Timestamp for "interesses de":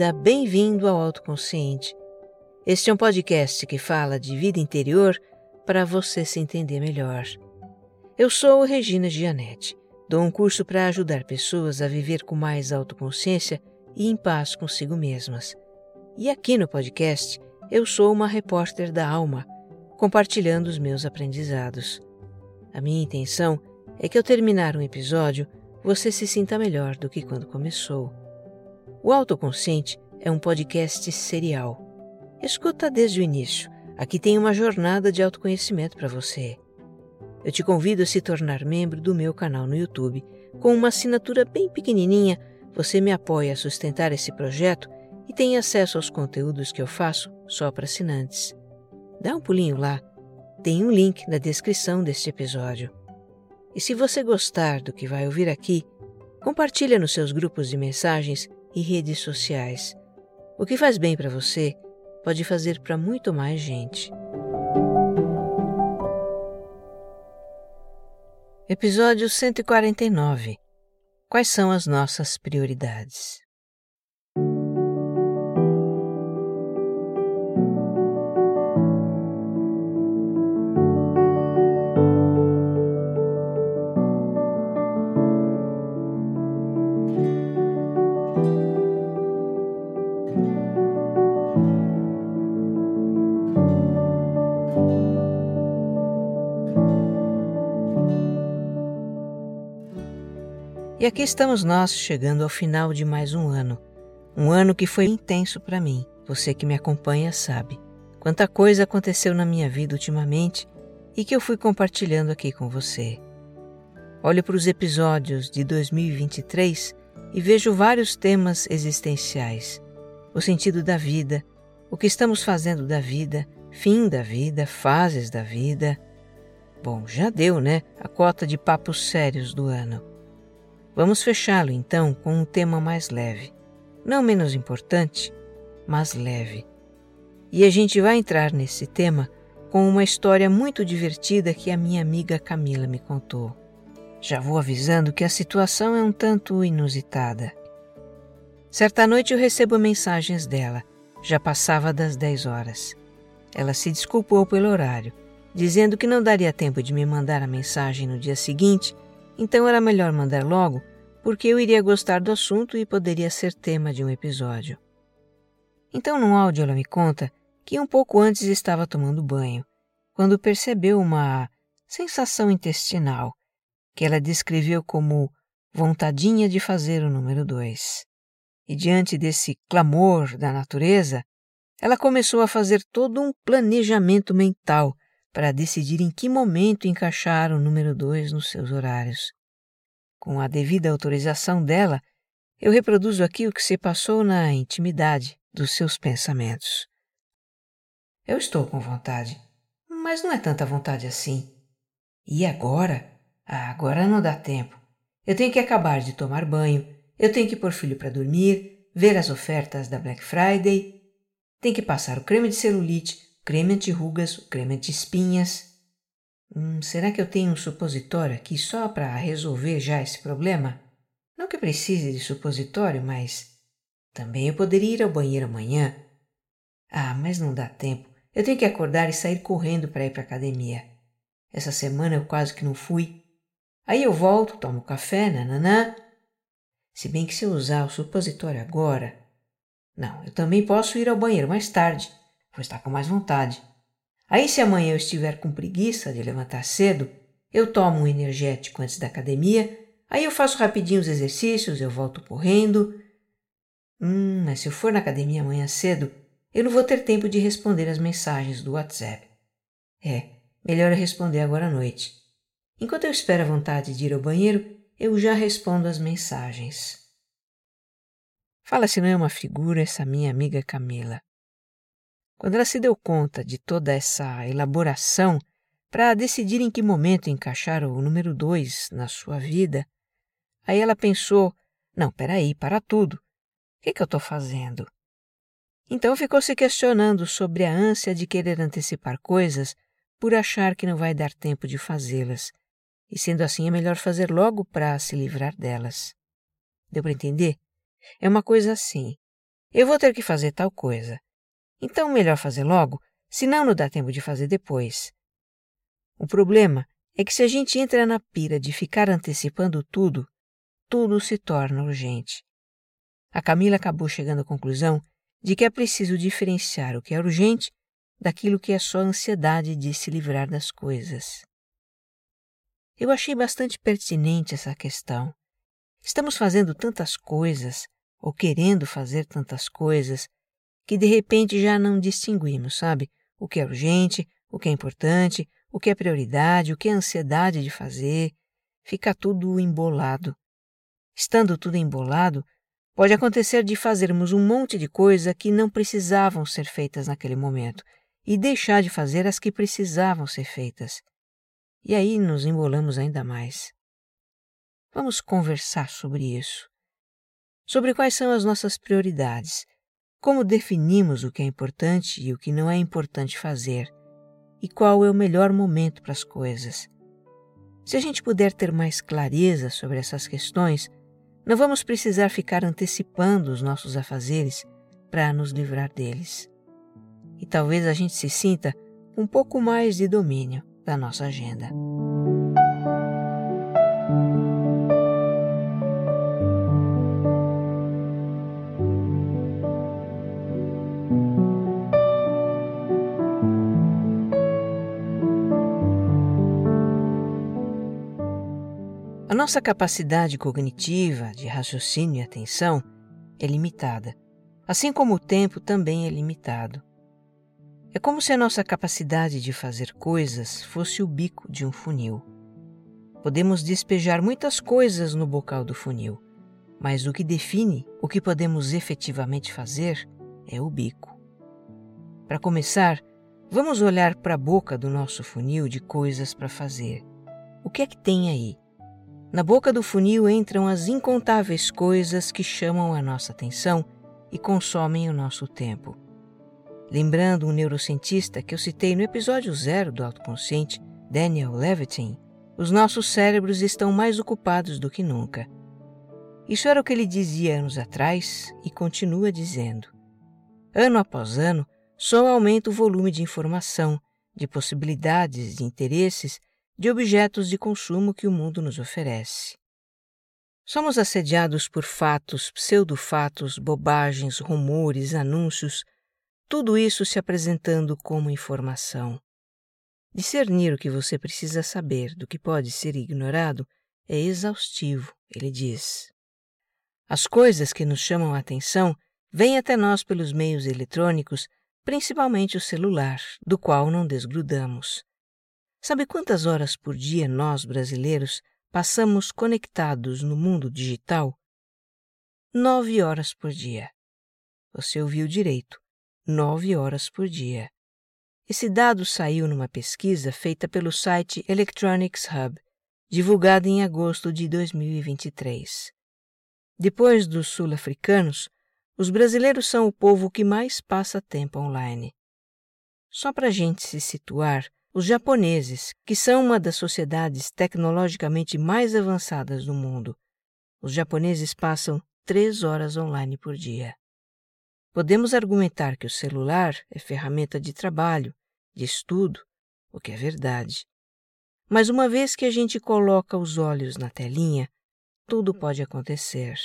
455.62-456.90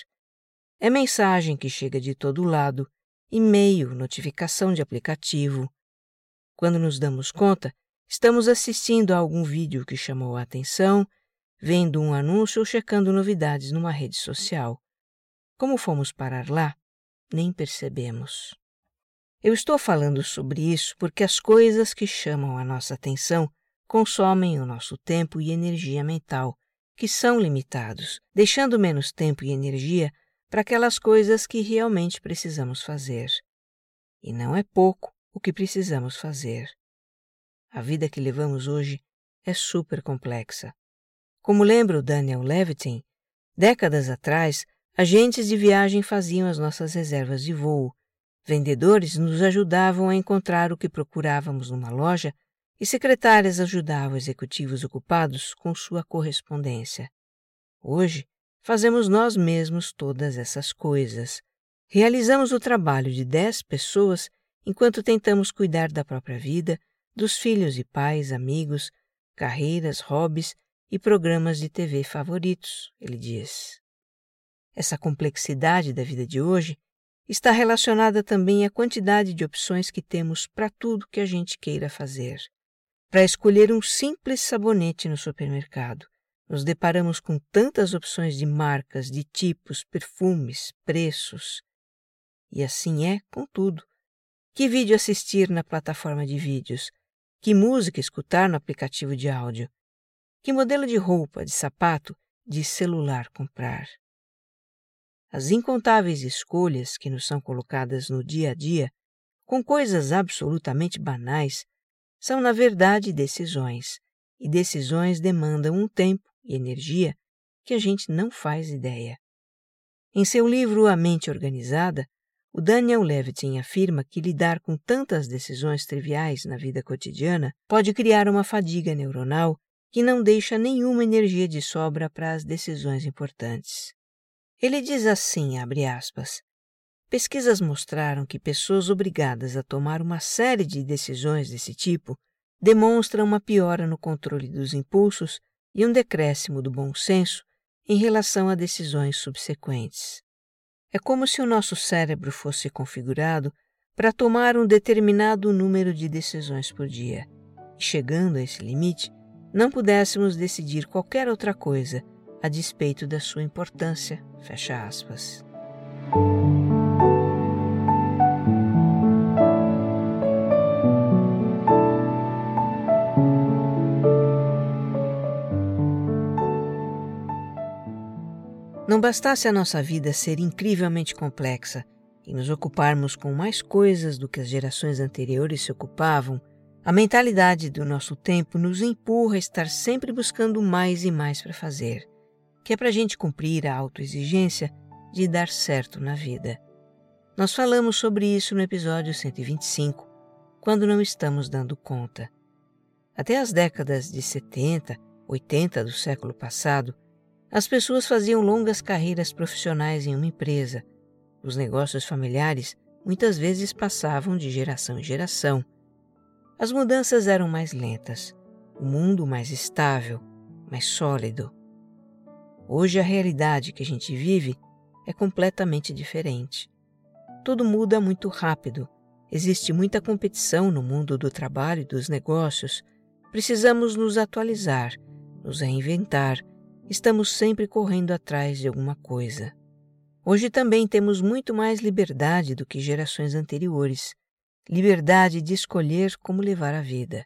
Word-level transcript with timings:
É 0.80 0.90
mensagem 0.90 1.56
que 1.56 1.70
chega 1.70 2.02
de 2.02 2.16
todo 2.16 2.44
lado, 2.44 2.90
e-mail, 3.32 3.94
notificação 3.94 4.74
de 4.74 4.82
aplicativo. 4.82 5.72
Quando 6.56 6.80
nos 6.80 6.98
damos 6.98 7.32
conta, 7.32 7.72
estamos 8.08 8.48
assistindo 8.48 9.12
a 9.12 9.18
algum 9.18 9.44
vídeo 9.44 9.86
que 9.86 9.98
chamou 9.98 10.38
a 10.38 10.42
atenção, 10.42 11.06
vendo 11.62 12.02
um 12.02 12.14
anúncio 12.14 12.60
ou 12.60 12.66
checando 12.66 13.12
novidades 13.12 13.72
numa 13.72 13.92
rede 13.92 14.18
social. 14.18 14.82
Como 15.58 15.78
fomos 15.78 16.12
parar 16.12 16.50
lá? 16.50 16.76
nem 17.34 17.52
percebemos. 17.52 18.56
Eu 19.44 19.54
estou 19.54 19.78
falando 19.78 20.24
sobre 20.24 20.62
isso 20.62 20.96
porque 20.98 21.24
as 21.24 21.40
coisas 21.40 21.94
que 21.94 22.08
chamam 22.08 22.58
a 22.58 22.64
nossa 22.64 22.94
atenção 22.94 23.48
consomem 23.88 24.60
o 24.60 24.66
nosso 24.66 24.98
tempo 24.98 25.40
e 25.40 25.52
energia 25.52 26.04
mental, 26.04 26.58
que 26.96 27.08
são 27.08 27.40
limitados, 27.40 28.20
deixando 28.34 28.80
menos 28.80 29.12
tempo 29.12 29.44
e 29.44 29.52
energia 29.52 30.12
para 30.50 30.62
aquelas 30.62 30.98
coisas 30.98 31.46
que 31.46 31.62
realmente 31.62 32.20
precisamos 32.20 32.82
fazer. 32.82 33.30
E 34.24 34.34
não 34.34 34.56
é 34.56 34.64
pouco 34.64 35.14
o 35.34 35.40
que 35.40 35.54
precisamos 35.54 36.16
fazer. 36.18 36.68
A 37.76 37.82
vida 37.82 38.08
que 38.08 38.22
levamos 38.22 38.70
hoje 38.70 39.02
é 39.46 39.54
super 39.54 40.02
complexa. 40.02 40.74
Como 41.42 41.62
lembra 41.62 42.00
o 42.00 42.02
Daniel 42.02 42.42
Levitin, 42.42 43.04
décadas 43.54 44.10
atrás 44.10 44.66
Agentes 44.98 45.50
de 45.50 45.58
viagem 45.58 46.02
faziam 46.02 46.48
as 46.48 46.58
nossas 46.58 46.94
reservas 46.94 47.44
de 47.44 47.54
voo. 47.54 47.94
Vendedores 48.46 49.18
nos 49.18 49.42
ajudavam 49.42 50.08
a 50.08 50.16
encontrar 50.16 50.72
o 50.72 50.78
que 50.78 50.88
procurávamos 50.88 51.70
numa 51.70 51.90
loja 51.90 52.34
e 52.80 52.86
secretárias 52.86 53.60
ajudavam 53.60 54.16
executivos 54.16 54.86
ocupados 54.86 55.54
com 55.54 55.76
sua 55.76 56.02
correspondência. 56.02 57.10
Hoje, 57.82 58.26
fazemos 58.62 59.10
nós 59.10 59.36
mesmos 59.36 59.92
todas 59.92 60.38
essas 60.38 60.72
coisas. 60.72 61.42
Realizamos 61.90 62.54
o 62.54 62.60
trabalho 62.60 63.12
de 63.12 63.26
dez 63.26 63.62
pessoas 63.62 64.30
enquanto 64.66 65.04
tentamos 65.04 65.52
cuidar 65.52 65.92
da 65.92 66.06
própria 66.06 66.40
vida, 66.40 66.80
dos 67.16 67.38
filhos 67.38 67.78
e 67.78 67.84
pais, 67.84 68.32
amigos, 68.32 68.92
carreiras, 69.36 70.02
hobbies 70.02 70.56
e 70.92 71.00
programas 71.00 71.58
de 71.58 71.70
TV 71.70 72.04
favoritos, 72.04 72.92
ele 73.00 73.18
diz. 73.18 73.80
Essa 74.76 74.98
complexidade 74.98 75.94
da 75.94 76.04
vida 76.04 76.28
de 76.28 76.42
hoje 76.42 76.78
está 77.28 77.52
relacionada 77.52 78.22
também 78.22 78.66
à 78.66 78.70
quantidade 78.70 79.34
de 79.34 79.46
opções 79.46 79.90
que 79.90 80.02
temos 80.02 80.46
para 80.46 80.70
tudo 80.70 81.08
que 81.08 81.20
a 81.20 81.26
gente 81.26 81.58
queira 81.58 81.90
fazer. 81.90 82.40
Para 83.10 83.24
escolher 83.24 83.72
um 83.72 83.82
simples 83.82 84.42
sabonete 84.42 85.08
no 85.08 85.16
supermercado, 85.16 86.06
nos 86.48 86.64
deparamos 86.64 87.20
com 87.20 87.40
tantas 87.52 87.94
opções 87.94 88.36
de 88.36 88.46
marcas, 88.46 89.10
de 89.10 89.24
tipos, 89.24 89.84
perfumes, 89.84 90.74
preços. 90.84 91.64
E 92.52 92.64
assim 92.64 93.08
é 93.08 93.22
com 93.32 93.46
tudo. 93.48 93.84
Que 94.54 94.68
vídeo 94.68 94.96
assistir 94.96 95.50
na 95.50 95.64
plataforma 95.64 96.26
de 96.26 96.38
vídeos? 96.38 96.92
Que 97.46 97.54
música 97.54 98.00
escutar 98.00 98.50
no 98.50 98.56
aplicativo 98.56 99.16
de 99.16 99.30
áudio? 99.30 99.70
Que 100.42 100.52
modelo 100.52 100.88
de 100.88 100.98
roupa, 100.98 101.46
de 101.46 101.52
sapato, 101.52 102.18
de 102.44 102.64
celular 102.64 103.30
comprar? 103.30 103.86
As 105.32 105.52
incontáveis 105.52 106.24
escolhas 106.24 106.98
que 106.98 107.08
nos 107.08 107.28
são 107.28 107.40
colocadas 107.40 108.10
no 108.10 108.24
dia 108.24 108.50
a 108.50 108.56
dia, 108.56 108.90
com 109.46 109.64
coisas 109.64 110.12
absolutamente 110.12 111.00
banais, 111.00 111.66
são 112.20 112.42
na 112.42 112.52
verdade 112.52 113.14
decisões, 113.14 114.00
e 114.40 114.50
decisões 114.50 115.20
demandam 115.20 115.76
um 115.76 115.88
tempo 115.88 116.28
e 116.44 116.56
energia 116.56 117.14
que 117.64 117.76
a 117.76 117.80
gente 117.80 118.12
não 118.12 118.32
faz 118.32 118.70
ideia. 118.70 119.20
Em 120.16 120.26
seu 120.26 120.48
livro 120.48 120.88
A 120.88 120.96
Mente 120.96 121.30
Organizada, 121.30 122.08
o 122.58 122.62
Daniel 122.62 123.02
Levitin 123.02 123.58
afirma 123.58 124.02
que 124.02 124.22
lidar 124.22 124.62
com 124.62 124.78
tantas 124.78 125.28
decisões 125.28 125.86
triviais 125.86 126.46
na 126.46 126.56
vida 126.56 126.82
cotidiana 126.82 127.54
pode 127.68 127.94
criar 127.94 128.30
uma 128.30 128.46
fadiga 128.46 128.96
neuronal 128.96 129.58
que 129.92 130.02
não 130.02 130.24
deixa 130.24 130.58
nenhuma 130.58 131.04
energia 131.04 131.50
de 131.50 131.62
sobra 131.62 132.10
para 132.10 132.32
as 132.32 132.46
decisões 132.46 133.04
importantes. 133.04 133.94
Ele 134.62 134.82
diz 134.82 135.06
assim, 135.06 135.58
aspas, 135.86 136.42
Pesquisas 137.10 137.60
mostraram 137.60 138.26
que 138.26 138.40
pessoas 138.40 138.90
obrigadas 138.90 139.58
a 139.58 139.62
tomar 139.62 140.02
uma 140.02 140.22
série 140.22 140.66
de 140.66 140.82
decisões 140.82 141.50
desse 141.50 141.76
tipo 141.76 142.16
demonstram 142.62 143.26
uma 143.26 143.42
piora 143.42 143.86
no 143.86 143.98
controle 143.98 144.48
dos 144.48 144.74
impulsos 144.74 145.42
e 145.74 145.86
um 145.86 145.92
decréscimo 145.92 146.62
do 146.62 146.72
bom 146.72 146.94
senso 146.94 147.44
em 147.86 147.98
relação 147.98 148.48
a 148.48 148.56
decisões 148.56 149.18
subsequentes. 149.18 150.25
É 150.96 150.98
como 150.98 151.28
se 151.28 151.42
o 151.42 151.46
nosso 151.46 151.76
cérebro 151.76 152.32
fosse 152.32 152.70
configurado 152.70 153.52
para 153.98 154.14
tomar 154.14 154.56
um 154.56 154.66
determinado 154.66 155.52
número 155.52 155.94
de 155.94 156.08
decisões 156.08 156.72
por 156.72 156.88
dia, 156.88 157.28
e 157.78 157.84
chegando 157.84 158.38
a 158.38 158.42
esse 158.42 158.64
limite, 158.64 159.12
não 159.54 159.70
pudéssemos 159.70 160.38
decidir 160.38 160.88
qualquer 160.88 161.28
outra 161.28 161.54
coisa 161.54 162.02
a 162.42 162.48
despeito 162.48 163.06
da 163.06 163.20
sua 163.20 163.44
importância. 163.44 164.24
Fecha 164.40 164.86
aspas. 164.88 165.44
Bastasse 179.06 179.48
a 179.48 179.52
nossa 179.52 179.84
vida 179.84 180.12
ser 180.12 180.40
incrivelmente 180.40 181.14
complexa 181.14 181.86
e 182.26 182.34
nos 182.34 182.50
ocuparmos 182.50 183.16
com 183.16 183.32
mais 183.36 183.62
coisas 183.62 184.18
do 184.18 184.28
que 184.28 184.40
as 184.40 184.48
gerações 184.48 185.00
anteriores 185.00 185.62
se 185.62 185.72
ocupavam, 185.72 186.42
a 186.84 186.92
mentalidade 186.92 187.70
do 187.70 187.86
nosso 187.86 188.16
tempo 188.16 188.58
nos 188.58 188.82
empurra 188.82 189.36
a 189.36 189.38
estar 189.38 189.70
sempre 189.70 190.12
buscando 190.12 190.60
mais 190.60 191.06
e 191.06 191.12
mais 191.12 191.40
para 191.40 191.54
fazer, 191.54 192.10
que 192.64 192.74
é 192.74 192.78
para 192.78 192.88
a 192.88 192.92
gente 192.92 193.16
cumprir 193.16 193.68
a 193.68 193.76
autoexigência 193.76 194.74
de 195.14 195.28
dar 195.28 195.50
certo 195.50 196.02
na 196.02 196.16
vida. 196.16 196.60
Nós 197.38 197.54
falamos 197.54 197.98
sobre 197.98 198.26
isso 198.26 198.56
no 198.56 198.62
episódio 198.62 199.14
125, 199.14 200.10
quando 200.60 200.88
não 200.88 201.00
estamos 201.00 201.48
dando 201.48 201.78
conta. 201.78 202.28
Até 203.16 203.38
as 203.38 203.54
décadas 203.54 204.12
de 204.12 204.24
70, 204.24 204.98
80 205.28 205.84
do 205.84 205.92
século 205.92 206.34
passado, 206.34 206.96
as 207.56 207.70
pessoas 207.70 208.06
faziam 208.06 208.42
longas 208.42 208.82
carreiras 208.82 209.32
profissionais 209.32 210.06
em 210.06 210.14
uma 210.14 210.26
empresa. 210.26 210.84
Os 211.42 211.56
negócios 211.56 212.04
familiares 212.04 212.76
muitas 213.06 213.38
vezes 213.38 213.72
passavam 213.72 214.36
de 214.36 214.50
geração 214.52 215.00
em 215.00 215.04
geração. 215.04 215.64
As 216.60 216.74
mudanças 216.74 217.30
eram 217.30 217.48
mais 217.48 217.72
lentas, 217.72 218.36
o 218.78 218.84
mundo 218.84 219.26
mais 219.26 219.52
estável, 219.52 220.20
mais 220.70 220.84
sólido. 220.84 221.50
Hoje 222.68 223.00
a 223.00 223.04
realidade 223.04 223.72
que 223.72 223.84
a 223.84 223.86
gente 223.86 224.14
vive 224.14 224.58
é 225.08 225.14
completamente 225.14 225.94
diferente. 225.94 226.70
Tudo 227.42 227.64
muda 227.64 228.02
muito 228.02 228.28
rápido, 228.28 228.86
existe 229.32 229.72
muita 229.72 230.02
competição 230.02 230.72
no 230.72 230.84
mundo 230.84 231.18
do 231.18 231.32
trabalho 231.32 231.84
e 231.84 231.86
dos 231.86 232.10
negócios. 232.10 232.84
Precisamos 233.32 233.96
nos 233.96 234.18
atualizar, 234.18 234.94
nos 235.42 235.62
reinventar 235.62 236.44
estamos 236.90 237.32
sempre 237.32 237.68
correndo 237.68 238.12
atrás 238.12 238.60
de 238.60 238.68
alguma 238.68 238.96
coisa. 238.96 239.56
Hoje 240.26 240.50
também 240.50 240.88
temos 240.88 241.22
muito 241.22 241.54
mais 241.54 241.80
liberdade 241.80 242.56
do 242.56 242.66
que 242.66 242.80
gerações 242.80 243.36
anteriores 243.36 244.16
liberdade 244.68 245.42
de 245.42 245.54
escolher 245.54 246.18
como 246.18 246.42
levar 246.42 246.74
a 246.74 246.82
vida. 246.82 247.26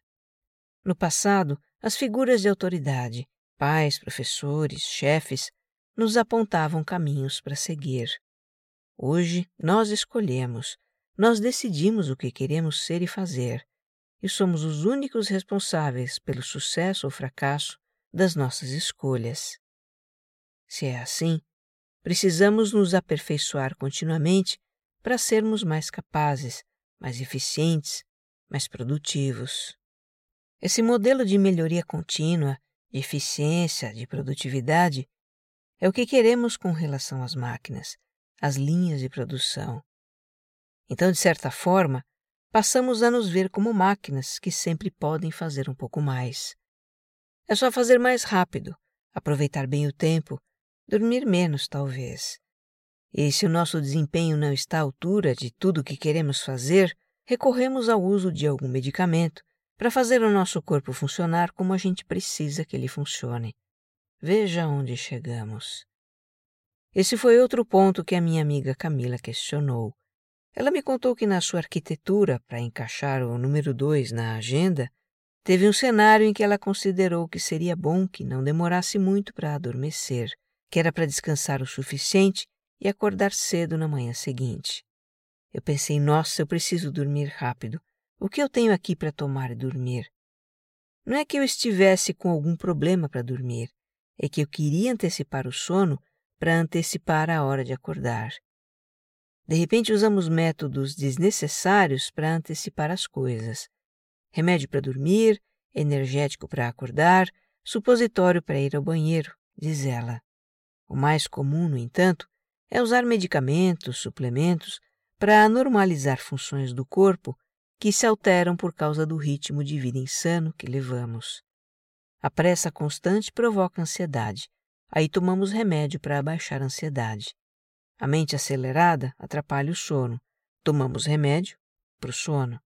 No 0.83 0.95
passado, 0.95 1.57
as 1.81 1.95
figuras 1.95 2.41
de 2.41 2.49
autoridade, 2.49 3.25
pais, 3.57 3.97
professores, 3.97 4.81
chefes, 4.81 5.49
nos 5.95 6.17
apontavam 6.17 6.83
caminhos 6.83 7.39
para 7.41 7.55
seguir. 7.55 8.09
Hoje, 8.97 9.49
nós 9.57 9.89
escolhemos, 9.89 10.77
nós 11.17 11.39
decidimos 11.39 12.09
o 12.09 12.17
que 12.17 12.31
queremos 12.31 12.85
ser 12.85 13.01
e 13.01 13.07
fazer, 13.07 13.65
e 14.21 14.27
somos 14.27 14.63
os 14.63 14.83
únicos 14.83 15.29
responsáveis 15.29 16.19
pelo 16.19 16.43
sucesso 16.43 17.07
ou 17.07 17.11
fracasso 17.11 17.79
das 18.13 18.35
nossas 18.35 18.69
escolhas. 18.69 19.59
Se 20.67 20.85
é 20.85 20.99
assim, 20.99 21.39
precisamos 22.01 22.73
nos 22.73 22.93
aperfeiçoar 22.93 23.75
continuamente 23.75 24.59
para 25.01 25.17
sermos 25.17 25.63
mais 25.63 25.89
capazes, 25.89 26.63
mais 26.99 27.21
eficientes, 27.21 28.03
mais 28.49 28.67
produtivos. 28.67 29.77
Esse 30.61 30.81
modelo 30.81 31.25
de 31.25 31.37
melhoria 31.37 31.83
contínua, 31.83 32.57
de 32.91 32.99
eficiência, 32.99 33.93
de 33.93 34.05
produtividade, 34.05 35.07
é 35.79 35.87
o 35.87 35.93
que 35.93 36.05
queremos 36.05 36.57
com 36.57 36.71
relação 36.71 37.23
às 37.23 37.33
máquinas, 37.33 37.95
às 38.41 38.55
linhas 38.55 38.99
de 38.99 39.09
produção. 39.09 39.81
Então, 40.89 41.11
de 41.11 41.17
certa 41.17 41.49
forma, 41.49 42.03
passamos 42.51 43.01
a 43.03 43.09
nos 43.09 43.29
ver 43.29 43.49
como 43.49 43.73
máquinas 43.73 44.39
que 44.39 44.51
sempre 44.51 44.91
podem 44.91 45.31
fazer 45.31 45.69
um 45.69 45.75
pouco 45.75 46.01
mais. 46.01 46.55
É 47.49 47.55
só 47.55 47.71
fazer 47.71 47.97
mais 47.97 48.21
rápido, 48.21 48.75
aproveitar 49.11 49.65
bem 49.65 49.87
o 49.87 49.91
tempo, 49.91 50.39
dormir 50.87 51.25
menos, 51.25 51.67
talvez. 51.67 52.37
E 53.11 53.31
se 53.31 53.47
o 53.47 53.49
nosso 53.49 53.81
desempenho 53.81 54.37
não 54.37 54.53
está 54.53 54.77
à 54.77 54.81
altura 54.81 55.33
de 55.33 55.51
tudo 55.57 55.81
o 55.81 55.83
que 55.83 55.97
queremos 55.97 56.41
fazer, 56.41 56.95
recorremos 57.25 57.89
ao 57.89 57.99
uso 57.99 58.31
de 58.31 58.45
algum 58.45 58.67
medicamento 58.67 59.41
para 59.75 59.89
fazer 59.89 60.21
o 60.21 60.29
nosso 60.29 60.61
corpo 60.61 60.93
funcionar 60.93 61.51
como 61.51 61.73
a 61.73 61.77
gente 61.79 62.05
precisa 62.05 62.63
que 62.63 62.75
ele 62.75 62.87
funcione. 62.87 63.55
Veja 64.21 64.67
onde 64.67 64.95
chegamos. 64.95 65.87
Esse 66.93 67.17
foi 67.17 67.39
outro 67.39 67.65
ponto 67.65 68.05
que 68.05 68.13
a 68.13 68.21
minha 68.21 68.43
amiga 68.43 68.75
Camila 68.75 69.17
questionou. 69.17 69.95
Ela 70.53 70.69
me 70.69 70.83
contou 70.83 71.15
que 71.15 71.25
na 71.25 71.41
sua 71.41 71.61
arquitetura, 71.61 72.39
para 72.47 72.59
encaixar 72.59 73.23
o 73.23 73.39
número 73.39 73.73
2 73.73 74.11
na 74.11 74.35
agenda, 74.35 74.87
Teve 75.43 75.67
um 75.67 75.73
cenário 75.73 76.25
em 76.25 76.33
que 76.33 76.43
ela 76.43 76.59
considerou 76.59 77.27
que 77.27 77.39
seria 77.39 77.75
bom 77.75 78.07
que 78.07 78.23
não 78.23 78.43
demorasse 78.43 78.99
muito 78.99 79.33
para 79.33 79.55
adormecer, 79.55 80.29
que 80.69 80.79
era 80.79 80.91
para 80.91 81.05
descansar 81.05 81.61
o 81.61 81.65
suficiente 81.65 82.45
e 82.79 82.87
acordar 82.87 83.31
cedo 83.31 83.77
na 83.77 83.87
manhã 83.87 84.13
seguinte. 84.13 84.83
Eu 85.51 85.61
pensei, 85.61 85.99
nossa, 85.99 86.41
eu 86.41 86.47
preciso 86.47 86.91
dormir 86.91 87.27
rápido. 87.35 87.81
O 88.19 88.29
que 88.29 88.41
eu 88.41 88.49
tenho 88.49 88.73
aqui 88.73 88.95
para 88.95 89.11
tomar 89.11 89.49
e 89.51 89.55
dormir? 89.55 90.07
Não 91.05 91.15
é 91.17 91.25
que 91.25 91.37
eu 91.37 91.43
estivesse 91.43 92.13
com 92.13 92.29
algum 92.29 92.55
problema 92.55 93.09
para 93.09 93.23
dormir, 93.23 93.69
é 94.17 94.29
que 94.29 94.41
eu 94.41 94.47
queria 94.47 94.91
antecipar 94.91 95.47
o 95.47 95.51
sono 95.51 95.99
para 96.37 96.59
antecipar 96.59 97.29
a 97.29 97.43
hora 97.43 97.63
de 97.63 97.73
acordar. 97.73 98.31
De 99.47 99.55
repente 99.55 99.91
usamos 99.91 100.29
métodos 100.29 100.93
desnecessários 100.95 102.11
para 102.11 102.35
antecipar 102.35 102.91
as 102.91 103.07
coisas 103.07 103.67
remédio 104.31 104.69
para 104.69 104.81
dormir, 104.81 105.41
energético 105.73 106.47
para 106.47 106.67
acordar, 106.67 107.29
supositório 107.63 108.41
para 108.41 108.59
ir 108.59 108.75
ao 108.75 108.81
banheiro, 108.81 109.33
diz 109.57 109.85
ela. 109.85 110.21
O 110.87 110.95
mais 110.95 111.27
comum, 111.27 111.69
no 111.69 111.77
entanto, 111.77 112.27
é 112.69 112.81
usar 112.81 113.03
medicamentos, 113.03 113.97
suplementos, 113.97 114.79
para 115.17 115.49
normalizar 115.49 116.17
funções 116.17 116.73
do 116.73 116.85
corpo 116.85 117.37
que 117.79 117.91
se 117.91 118.05
alteram 118.05 118.55
por 118.55 118.73
causa 118.73 119.05
do 119.05 119.17
ritmo 119.17 119.63
de 119.63 119.79
vida 119.79 119.97
insano 119.97 120.53
que 120.53 120.65
levamos. 120.65 121.43
A 122.21 122.29
pressa 122.29 122.71
constante 122.71 123.31
provoca 123.31 123.81
ansiedade, 123.81 124.49
aí 124.89 125.07
tomamos 125.07 125.51
remédio 125.51 125.99
para 125.99 126.19
abaixar 126.19 126.61
a 126.61 126.65
ansiedade. 126.65 127.33
A 127.97 128.07
mente 128.07 128.35
acelerada 128.35 129.13
atrapalha 129.17 129.71
o 129.71 129.75
sono, 129.75 130.19
tomamos 130.63 131.05
remédio 131.05 131.57
para 131.99 132.09
o 132.09 132.13
sono. 132.13 132.59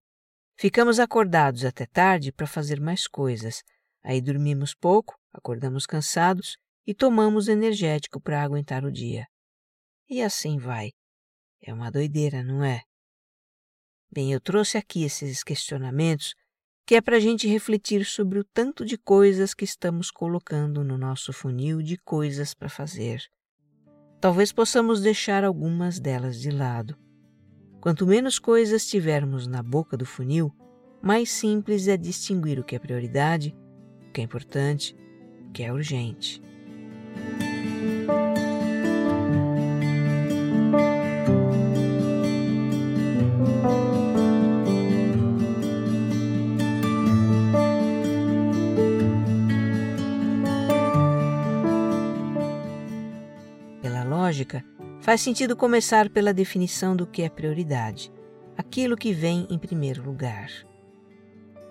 Ficamos 0.56 1.00
acordados 1.00 1.66
até 1.66 1.86
tarde 1.86 2.32
para 2.32 2.48
fazer 2.48 2.80
mais 2.80 3.08
coisas, 3.08 3.64
aí 4.04 4.22
dormimos 4.22 4.74
pouco, 4.74 5.16
acordamos 5.34 5.86
cansados 5.86 6.58
e 6.86 6.94
tomamos 6.94 7.48
energético 7.48 8.20
para 8.22 8.42
aguentar 8.42 8.86
o 8.86 8.92
dia. 8.92 9.26
E 10.10 10.22
assim 10.22 10.58
vai. 10.58 10.92
É 11.62 11.74
uma 11.74 11.90
doideira, 11.90 12.44
não 12.44 12.64
é? 12.64 12.82
Bem, 14.12 14.32
eu 14.32 14.40
trouxe 14.40 14.78
aqui 14.78 15.04
esses 15.04 15.44
questionamentos 15.44 16.36
que 16.86 16.96
é 16.96 17.02
para 17.02 17.18
a 17.18 17.20
gente 17.20 17.48
refletir 17.48 18.06
sobre 18.06 18.40
o 18.40 18.44
tanto 18.44 18.86
de 18.86 18.98
coisas 18.98 19.54
que 19.54 19.64
estamos 19.64 20.12
colocando 20.12 20.84
no 20.84 20.98
nosso 20.98 21.32
funil 21.32 21.82
de 21.82 21.98
coisas 21.98 22.54
para 22.54 22.68
fazer. 22.68 23.24
Talvez 24.20 24.52
possamos 24.52 25.02
deixar 25.02 25.44
algumas 25.44 26.00
delas 26.00 26.40
de 26.40 26.52
lado. 26.52 26.98
Quanto 27.84 28.08
menos 28.08 28.40
coisas 28.40 28.88
tivermos 28.88 29.46
na 29.46 29.62
boca 29.62 29.98
do 29.98 30.06
funil, 30.06 30.56
mais 31.02 31.30
simples 31.30 31.86
é 31.90 31.98
distinguir 31.98 32.58
o 32.58 32.64
que 32.64 32.78
é 32.78 32.80
prioridade, 32.80 33.54
o 34.08 34.14
que 34.14 34.22
é 34.22 34.24
importante, 34.24 34.96
o 35.50 35.52
que 35.52 35.64
é 35.64 35.74
urgente. 35.74 36.42
lógica, 54.06 54.64
faz 55.04 55.20
sentido 55.20 55.54
começar 55.54 56.10
pela 56.10 56.34
definição 56.34 56.96
do 56.96 57.06
que 57.06 57.24
é 57.24 57.30
prioridade, 57.30 58.10
aquilo 58.56 58.96
que 58.96 59.12
vem 59.12 59.46
em 59.50 59.60
primeiro 59.60 60.02
lugar. 60.02 60.50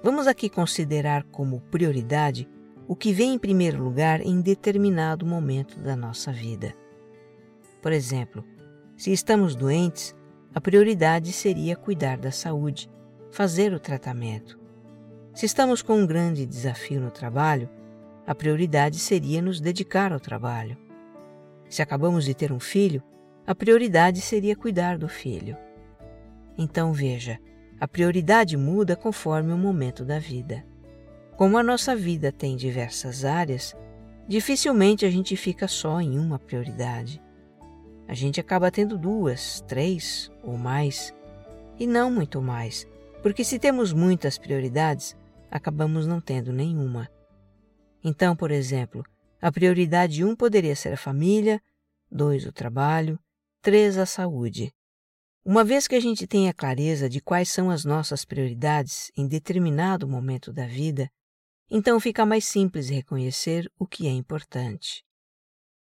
Vamos 0.04 0.26
aqui 0.26 0.50
considerar 0.50 1.22
como 1.24 1.62
prioridade 1.70 2.46
o 2.86 2.94
que 2.94 3.10
vem 3.10 3.32
em 3.32 3.38
primeiro 3.38 3.82
lugar 3.82 4.20
em 4.20 4.42
determinado 4.42 5.24
momento 5.24 5.80
da 5.80 5.96
nossa 5.96 6.30
vida. 6.30 6.74
Por 7.80 7.90
exemplo, 7.90 8.44
se 8.98 9.10
estamos 9.10 9.56
doentes, 9.56 10.14
a 10.54 10.60
prioridade 10.60 11.32
seria 11.32 11.74
cuidar 11.74 12.18
da 12.18 12.30
saúde, 12.30 12.90
fazer 13.30 13.72
o 13.72 13.80
tratamento. 13.80 14.60
Se 15.32 15.46
estamos 15.46 15.80
com 15.80 15.94
um 15.94 16.06
grande 16.06 16.44
desafio 16.44 17.00
no 17.00 17.10
trabalho, 17.10 17.66
a 18.26 18.34
prioridade 18.34 18.98
seria 18.98 19.40
nos 19.40 19.58
dedicar 19.58 20.12
ao 20.12 20.20
trabalho. 20.20 20.76
Se 21.70 21.80
acabamos 21.80 22.26
de 22.26 22.34
ter 22.34 22.52
um 22.52 22.60
filho, 22.60 23.02
a 23.46 23.54
prioridade 23.54 24.20
seria 24.20 24.54
cuidar 24.54 24.96
do 24.96 25.08
filho. 25.08 25.56
Então 26.56 26.92
veja, 26.92 27.38
a 27.80 27.88
prioridade 27.88 28.56
muda 28.56 28.94
conforme 28.94 29.52
o 29.52 29.58
momento 29.58 30.04
da 30.04 30.18
vida. 30.18 30.64
Como 31.36 31.58
a 31.58 31.62
nossa 31.62 31.96
vida 31.96 32.30
tem 32.30 32.56
diversas 32.56 33.24
áreas, 33.24 33.74
dificilmente 34.28 35.04
a 35.04 35.10
gente 35.10 35.36
fica 35.36 35.66
só 35.66 36.00
em 36.00 36.18
uma 36.18 36.38
prioridade. 36.38 37.20
A 38.06 38.14
gente 38.14 38.40
acaba 38.40 38.70
tendo 38.70 38.96
duas, 38.96 39.60
três 39.66 40.30
ou 40.42 40.56
mais, 40.56 41.12
e 41.78 41.86
não 41.86 42.10
muito 42.10 42.40
mais, 42.40 42.86
porque 43.22 43.42
se 43.42 43.58
temos 43.58 43.92
muitas 43.92 44.38
prioridades, 44.38 45.16
acabamos 45.50 46.06
não 46.06 46.20
tendo 46.20 46.52
nenhuma. 46.52 47.08
Então, 48.04 48.36
por 48.36 48.50
exemplo, 48.50 49.04
a 49.40 49.50
prioridade 49.50 50.24
um 50.24 50.36
poderia 50.36 50.76
ser 50.76 50.92
a 50.92 50.96
família, 50.96 51.60
dois 52.10 52.46
o 52.46 52.52
trabalho, 52.52 53.18
três 53.62 53.96
a 53.96 54.04
saúde. 54.04 54.74
Uma 55.44 55.62
vez 55.62 55.86
que 55.86 55.94
a 55.94 56.00
gente 56.00 56.26
tem 56.26 56.48
a 56.48 56.52
clareza 56.52 57.08
de 57.08 57.20
quais 57.20 57.48
são 57.48 57.70
as 57.70 57.84
nossas 57.84 58.24
prioridades 58.24 59.12
em 59.16 59.26
determinado 59.26 60.06
momento 60.08 60.52
da 60.52 60.66
vida, 60.66 61.08
então 61.70 62.00
fica 62.00 62.26
mais 62.26 62.44
simples 62.44 62.88
reconhecer 62.88 63.70
o 63.78 63.86
que 63.86 64.08
é 64.08 64.10
importante. 64.10 65.04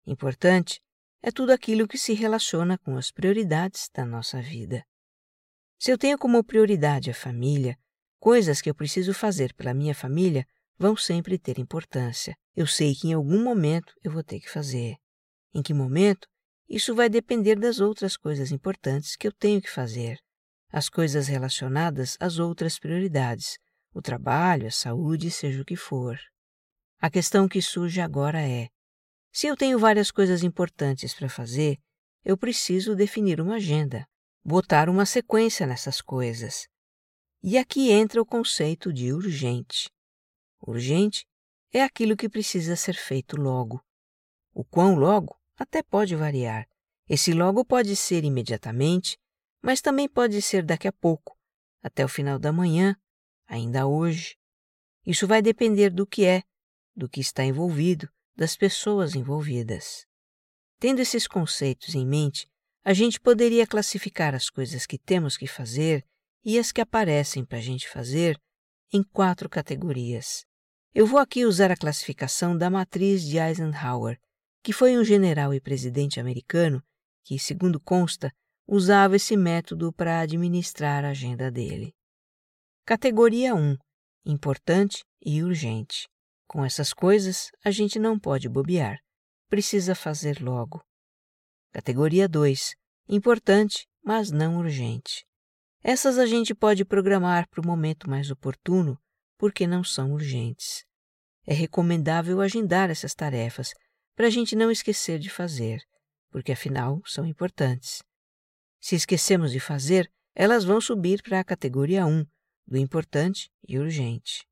Importante 0.06 0.80
é 1.20 1.32
tudo 1.32 1.50
aquilo 1.50 1.88
que 1.88 1.98
se 1.98 2.14
relaciona 2.14 2.78
com 2.78 2.96
as 2.96 3.10
prioridades 3.10 3.90
da 3.92 4.04
nossa 4.04 4.40
vida. 4.40 4.84
Se 5.76 5.90
eu 5.90 5.98
tenho 5.98 6.16
como 6.16 6.44
prioridade 6.44 7.10
a 7.10 7.14
família, 7.14 7.76
coisas 8.20 8.60
que 8.60 8.70
eu 8.70 8.74
preciso 8.74 9.12
fazer 9.12 9.52
pela 9.52 9.74
minha 9.74 9.94
família 9.94 10.46
vão 10.78 10.96
sempre 10.96 11.38
ter 11.38 11.58
importância. 11.58 12.36
Eu 12.54 12.68
sei 12.68 12.94
que 12.94 13.08
em 13.08 13.14
algum 13.14 13.42
momento 13.42 13.94
eu 14.04 14.12
vou 14.12 14.22
ter 14.22 14.38
que 14.38 14.48
fazer. 14.50 14.96
Em 15.52 15.60
que 15.60 15.74
momento? 15.74 16.28
Isso 16.68 16.94
vai 16.94 17.08
depender 17.08 17.56
das 17.56 17.78
outras 17.78 18.16
coisas 18.16 18.50
importantes 18.50 19.16
que 19.16 19.26
eu 19.26 19.32
tenho 19.32 19.60
que 19.60 19.70
fazer, 19.70 20.18
as 20.70 20.88
coisas 20.88 21.28
relacionadas 21.28 22.16
às 22.18 22.38
outras 22.38 22.78
prioridades, 22.78 23.58
o 23.92 24.00
trabalho, 24.00 24.66
a 24.66 24.70
saúde, 24.70 25.30
seja 25.30 25.62
o 25.62 25.64
que 25.64 25.76
for. 25.76 26.18
A 26.98 27.10
questão 27.10 27.46
que 27.46 27.60
surge 27.60 28.00
agora 28.00 28.40
é: 28.40 28.68
se 29.30 29.46
eu 29.46 29.56
tenho 29.56 29.78
várias 29.78 30.10
coisas 30.10 30.42
importantes 30.42 31.14
para 31.14 31.28
fazer, 31.28 31.78
eu 32.24 32.36
preciso 32.36 32.96
definir 32.96 33.40
uma 33.40 33.56
agenda, 33.56 34.06
botar 34.42 34.88
uma 34.88 35.04
sequência 35.04 35.66
nessas 35.66 36.00
coisas. 36.00 36.66
E 37.42 37.58
aqui 37.58 37.90
entra 37.90 38.22
o 38.22 38.26
conceito 38.26 38.90
de 38.90 39.12
urgente. 39.12 39.90
Urgente 40.66 41.26
é 41.70 41.82
aquilo 41.82 42.16
que 42.16 42.28
precisa 42.28 42.74
ser 42.74 42.94
feito 42.94 43.36
logo. 43.36 43.84
O 44.54 44.64
quão 44.64 44.94
logo 44.94 45.38
até 45.56 45.82
pode 45.82 46.14
variar. 46.14 46.68
Esse 47.08 47.32
logo 47.32 47.64
pode 47.64 47.94
ser 47.96 48.24
imediatamente, 48.24 49.18
mas 49.62 49.80
também 49.80 50.08
pode 50.08 50.40
ser 50.40 50.62
daqui 50.62 50.88
a 50.88 50.92
pouco, 50.92 51.38
até 51.82 52.04
o 52.04 52.08
final 52.08 52.38
da 52.38 52.52
manhã, 52.52 52.96
ainda 53.46 53.86
hoje. 53.86 54.36
Isso 55.06 55.26
vai 55.26 55.42
depender 55.42 55.90
do 55.90 56.06
que 56.06 56.24
é, 56.24 56.42
do 56.96 57.08
que 57.08 57.20
está 57.20 57.44
envolvido, 57.44 58.08
das 58.34 58.56
pessoas 58.56 59.14
envolvidas. 59.14 60.06
Tendo 60.78 61.00
esses 61.00 61.26
conceitos 61.26 61.94
em 61.94 62.06
mente, 62.06 62.48
a 62.84 62.92
gente 62.92 63.20
poderia 63.20 63.66
classificar 63.66 64.34
as 64.34 64.50
coisas 64.50 64.86
que 64.86 64.98
temos 64.98 65.36
que 65.36 65.46
fazer 65.46 66.04
e 66.44 66.58
as 66.58 66.72
que 66.72 66.80
aparecem 66.80 67.44
para 67.44 67.58
a 67.58 67.62
gente 67.62 67.88
fazer 67.88 68.38
em 68.92 69.02
quatro 69.02 69.48
categorias. 69.48 70.44
Eu 70.94 71.06
vou 71.06 71.18
aqui 71.18 71.44
usar 71.44 71.70
a 71.70 71.76
classificação 71.76 72.56
da 72.56 72.70
matriz 72.70 73.22
de 73.22 73.38
Eisenhower, 73.38 74.20
que 74.64 74.72
foi 74.72 74.96
um 74.96 75.04
general 75.04 75.52
e 75.52 75.60
presidente 75.60 76.18
americano 76.18 76.82
que, 77.22 77.38
segundo 77.38 77.78
consta, 77.78 78.32
usava 78.66 79.14
esse 79.14 79.36
método 79.36 79.92
para 79.92 80.20
administrar 80.20 81.04
a 81.04 81.10
agenda 81.10 81.50
dele. 81.50 81.94
Categoria 82.86 83.54
1 83.54 83.76
Importante 84.24 85.04
e 85.20 85.42
urgente. 85.42 86.08
Com 86.46 86.64
essas 86.64 86.94
coisas, 86.94 87.50
a 87.62 87.70
gente 87.70 87.98
não 87.98 88.18
pode 88.18 88.48
bobear. 88.48 88.98
Precisa 89.50 89.94
fazer 89.94 90.40
logo. 90.40 90.82
Categoria 91.70 92.26
2 92.26 92.74
Importante, 93.06 93.86
mas 94.02 94.30
não 94.30 94.56
urgente. 94.56 95.26
Essas 95.82 96.16
a 96.16 96.24
gente 96.24 96.54
pode 96.54 96.86
programar 96.86 97.46
para 97.50 97.60
o 97.60 97.66
momento 97.66 98.08
mais 98.08 98.30
oportuno, 98.30 98.98
porque 99.36 99.66
não 99.66 99.84
são 99.84 100.14
urgentes. 100.14 100.86
É 101.46 101.52
recomendável 101.52 102.40
agendar 102.40 102.88
essas 102.88 103.14
tarefas 103.14 103.74
para 104.14 104.26
a 104.26 104.30
gente 104.30 104.54
não 104.54 104.70
esquecer 104.70 105.18
de 105.18 105.28
fazer, 105.28 105.82
porque 106.30 106.52
afinal 106.52 107.02
são 107.04 107.26
importantes. 107.26 108.02
Se 108.80 108.94
esquecemos 108.94 109.52
de 109.52 109.60
fazer, 109.60 110.10
elas 110.34 110.64
vão 110.64 110.80
subir 110.80 111.22
para 111.22 111.40
a 111.40 111.44
categoria 111.44 112.06
1, 112.06 112.26
do 112.66 112.76
importante 112.76 113.50
e 113.66 113.78
urgente. 113.78 114.46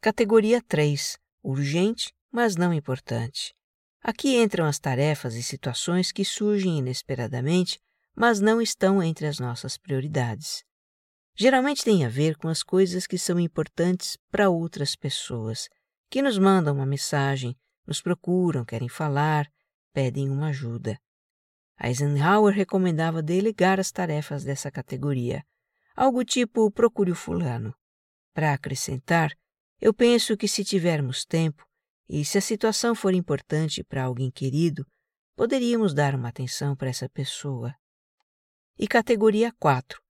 Categoria 0.00 0.62
3, 0.62 1.18
urgente, 1.42 2.12
mas 2.30 2.56
não 2.56 2.72
importante. 2.72 3.54
Aqui 4.02 4.36
entram 4.36 4.64
as 4.64 4.78
tarefas 4.78 5.34
e 5.34 5.42
situações 5.42 6.10
que 6.10 6.24
surgem 6.24 6.78
inesperadamente, 6.78 7.78
mas 8.14 8.40
não 8.40 8.60
estão 8.60 9.02
entre 9.02 9.26
as 9.26 9.38
nossas 9.38 9.76
prioridades. 9.76 10.64
Geralmente 11.36 11.84
tem 11.84 12.04
a 12.04 12.08
ver 12.08 12.36
com 12.36 12.48
as 12.48 12.62
coisas 12.62 13.06
que 13.06 13.18
são 13.18 13.38
importantes 13.38 14.16
para 14.30 14.50
outras 14.50 14.96
pessoas, 14.96 15.68
que 16.08 16.22
nos 16.22 16.38
mandam 16.38 16.74
uma 16.74 16.86
mensagem, 16.86 17.56
nos 17.86 18.00
procuram, 18.00 18.64
querem 18.64 18.88
falar, 18.88 19.46
pedem 19.92 20.30
uma 20.30 20.48
ajuda. 20.48 20.98
Eisenhower 21.82 22.54
recomendava 22.54 23.22
delegar 23.22 23.80
as 23.80 23.90
tarefas 23.90 24.44
dessa 24.44 24.70
categoria, 24.70 25.42
algo 25.96 26.24
tipo 26.24 26.70
procure 26.70 27.10
o 27.10 27.14
fulano. 27.14 27.74
Para 28.34 28.52
acrescentar, 28.52 29.32
eu 29.80 29.94
penso 29.94 30.36
que 30.36 30.46
se 30.46 30.62
tivermos 30.62 31.24
tempo 31.24 31.64
e 32.08 32.24
se 32.24 32.38
a 32.38 32.40
situação 32.40 32.94
for 32.94 33.14
importante 33.14 33.82
para 33.82 34.04
alguém 34.04 34.30
querido, 34.30 34.86
poderíamos 35.34 35.94
dar 35.94 36.14
uma 36.14 36.28
atenção 36.28 36.76
para 36.76 36.90
essa 36.90 37.08
pessoa. 37.08 37.74
E 38.78 38.86
categoria 38.86 39.52
4. 39.58 40.00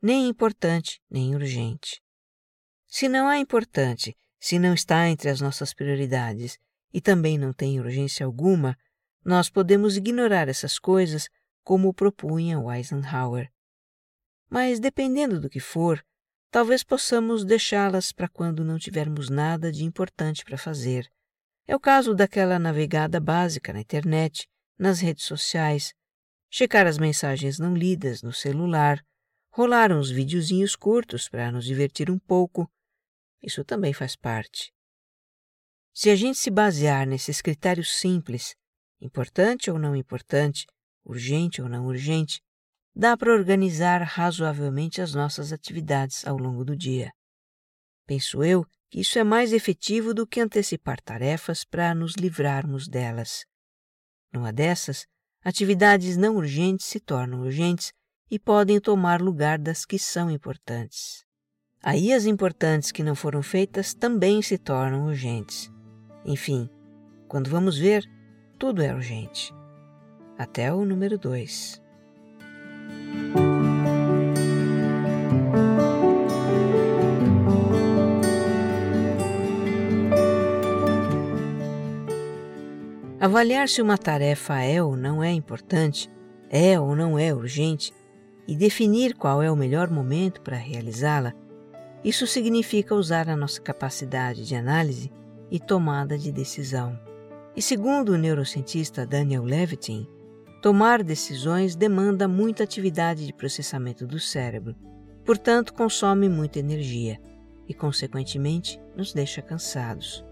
Nem 0.00 0.28
importante, 0.28 1.00
nem 1.10 1.34
urgente. 1.34 2.00
Se 2.86 3.08
não 3.08 3.30
é 3.30 3.38
importante, 3.38 4.16
se 4.38 4.58
não 4.58 4.72
está 4.72 5.08
entre 5.08 5.28
as 5.28 5.40
nossas 5.40 5.74
prioridades 5.74 6.58
e 6.92 7.00
também 7.00 7.38
não 7.38 7.52
tem 7.52 7.80
urgência 7.80 8.26
alguma, 8.26 8.76
nós 9.24 9.48
podemos 9.48 9.96
ignorar 9.96 10.48
essas 10.48 10.78
coisas 10.78 11.28
como 11.62 11.94
propunha 11.94 12.58
Eisenhower. 12.74 13.50
Mas, 14.48 14.80
dependendo 14.80 15.40
do 15.40 15.48
que 15.48 15.60
for, 15.60 16.04
talvez 16.50 16.82
possamos 16.82 17.44
deixá-las 17.44 18.10
para 18.10 18.28
quando 18.28 18.64
não 18.64 18.78
tivermos 18.78 19.28
nada 19.28 19.70
de 19.70 19.84
importante 19.84 20.44
para 20.44 20.58
fazer. 20.58 21.08
É 21.66 21.76
o 21.76 21.80
caso 21.80 22.14
daquela 22.14 22.58
navegada 22.58 23.20
básica 23.20 23.72
na 23.72 23.80
internet, 23.80 24.48
nas 24.76 25.00
redes 25.00 25.24
sociais, 25.24 25.94
checar 26.50 26.86
as 26.86 26.98
mensagens 26.98 27.58
não 27.58 27.76
lidas 27.76 28.22
no 28.22 28.32
celular, 28.32 29.00
rolar 29.50 29.92
uns 29.92 30.10
videozinhos 30.10 30.74
curtos 30.74 31.28
para 31.28 31.52
nos 31.52 31.64
divertir 31.64 32.10
um 32.10 32.18
pouco. 32.18 32.68
Isso 33.40 33.64
também 33.64 33.92
faz 33.92 34.16
parte. 34.16 34.72
Se 35.92 36.08
a 36.08 36.16
gente 36.16 36.38
se 36.38 36.50
basear 36.50 37.06
nesses 37.06 37.42
critérios 37.42 37.98
simples, 37.98 38.54
importante 39.00 39.70
ou 39.70 39.78
não 39.78 39.96
importante, 39.96 40.66
urgente 41.04 41.60
ou 41.60 41.68
não 41.68 41.86
urgente, 41.86 42.40
dá 42.94 43.16
para 43.16 43.32
organizar 43.32 44.02
razoavelmente 44.02 45.00
as 45.00 45.14
nossas 45.14 45.52
atividades 45.52 46.26
ao 46.26 46.36
longo 46.36 46.64
do 46.64 46.76
dia. 46.76 47.12
Penso 48.06 48.42
eu 48.42 48.64
que 48.88 49.00
isso 49.00 49.18
é 49.18 49.24
mais 49.24 49.52
efetivo 49.52 50.12
do 50.12 50.26
que 50.26 50.40
antecipar 50.40 51.00
tarefas 51.00 51.64
para 51.64 51.94
nos 51.94 52.14
livrarmos 52.14 52.88
delas. 52.88 53.44
Numa 54.32 54.52
dessas, 54.52 55.06
atividades 55.44 56.16
não 56.16 56.36
urgentes 56.36 56.86
se 56.86 57.00
tornam 57.00 57.40
urgentes 57.40 57.92
e 58.30 58.38
podem 58.38 58.80
tomar 58.80 59.20
lugar 59.20 59.58
das 59.58 59.84
que 59.84 59.98
são 59.98 60.30
importantes. 60.30 61.24
Aí 61.82 62.12
as 62.12 62.26
importantes 62.26 62.92
que 62.92 63.02
não 63.02 63.14
foram 63.14 63.42
feitas 63.42 63.94
também 63.94 64.42
se 64.42 64.58
tornam 64.58 65.06
urgentes. 65.06 65.70
Enfim, 66.24 66.68
quando 67.26 67.48
vamos 67.48 67.78
ver, 67.78 68.04
tudo 68.58 68.82
é 68.82 68.94
urgente. 68.94 69.54
Até 70.36 70.72
o 70.72 70.84
número 70.84 71.18
2. 71.18 71.80
Avaliar 83.20 83.68
se 83.68 83.82
uma 83.82 83.98
tarefa 83.98 84.60
é 84.62 84.82
ou 84.82 84.96
não 84.96 85.22
é 85.22 85.30
importante, 85.30 86.10
é 86.48 86.80
ou 86.80 86.96
não 86.96 87.18
é 87.18 87.34
urgente, 87.34 87.92
e 88.48 88.56
definir 88.56 89.14
qual 89.14 89.42
é 89.42 89.50
o 89.50 89.56
melhor 89.56 89.90
momento 89.90 90.40
para 90.40 90.56
realizá-la, 90.56 91.34
isso 92.02 92.26
significa 92.26 92.94
usar 92.94 93.28
a 93.28 93.36
nossa 93.36 93.60
capacidade 93.60 94.46
de 94.46 94.56
análise 94.56 95.12
e 95.50 95.58
tomada 95.58 96.16
de 96.16 96.30
decisão. 96.30 96.98
E 97.56 97.62
segundo 97.62 98.10
o 98.10 98.18
neurocientista 98.18 99.04
Daniel 99.04 99.42
Levitin, 99.42 100.06
tomar 100.62 101.02
decisões 101.02 101.74
demanda 101.74 102.28
muita 102.28 102.64
atividade 102.64 103.26
de 103.26 103.32
processamento 103.32 104.06
do 104.06 104.20
cérebro, 104.20 104.76
portanto, 105.24 105.74
consome 105.74 106.28
muita 106.28 106.58
energia 106.58 107.20
e, 107.68 107.74
consequentemente, 107.74 108.80
nos 108.96 109.12
deixa 109.12 109.42
cansados. 109.42 110.24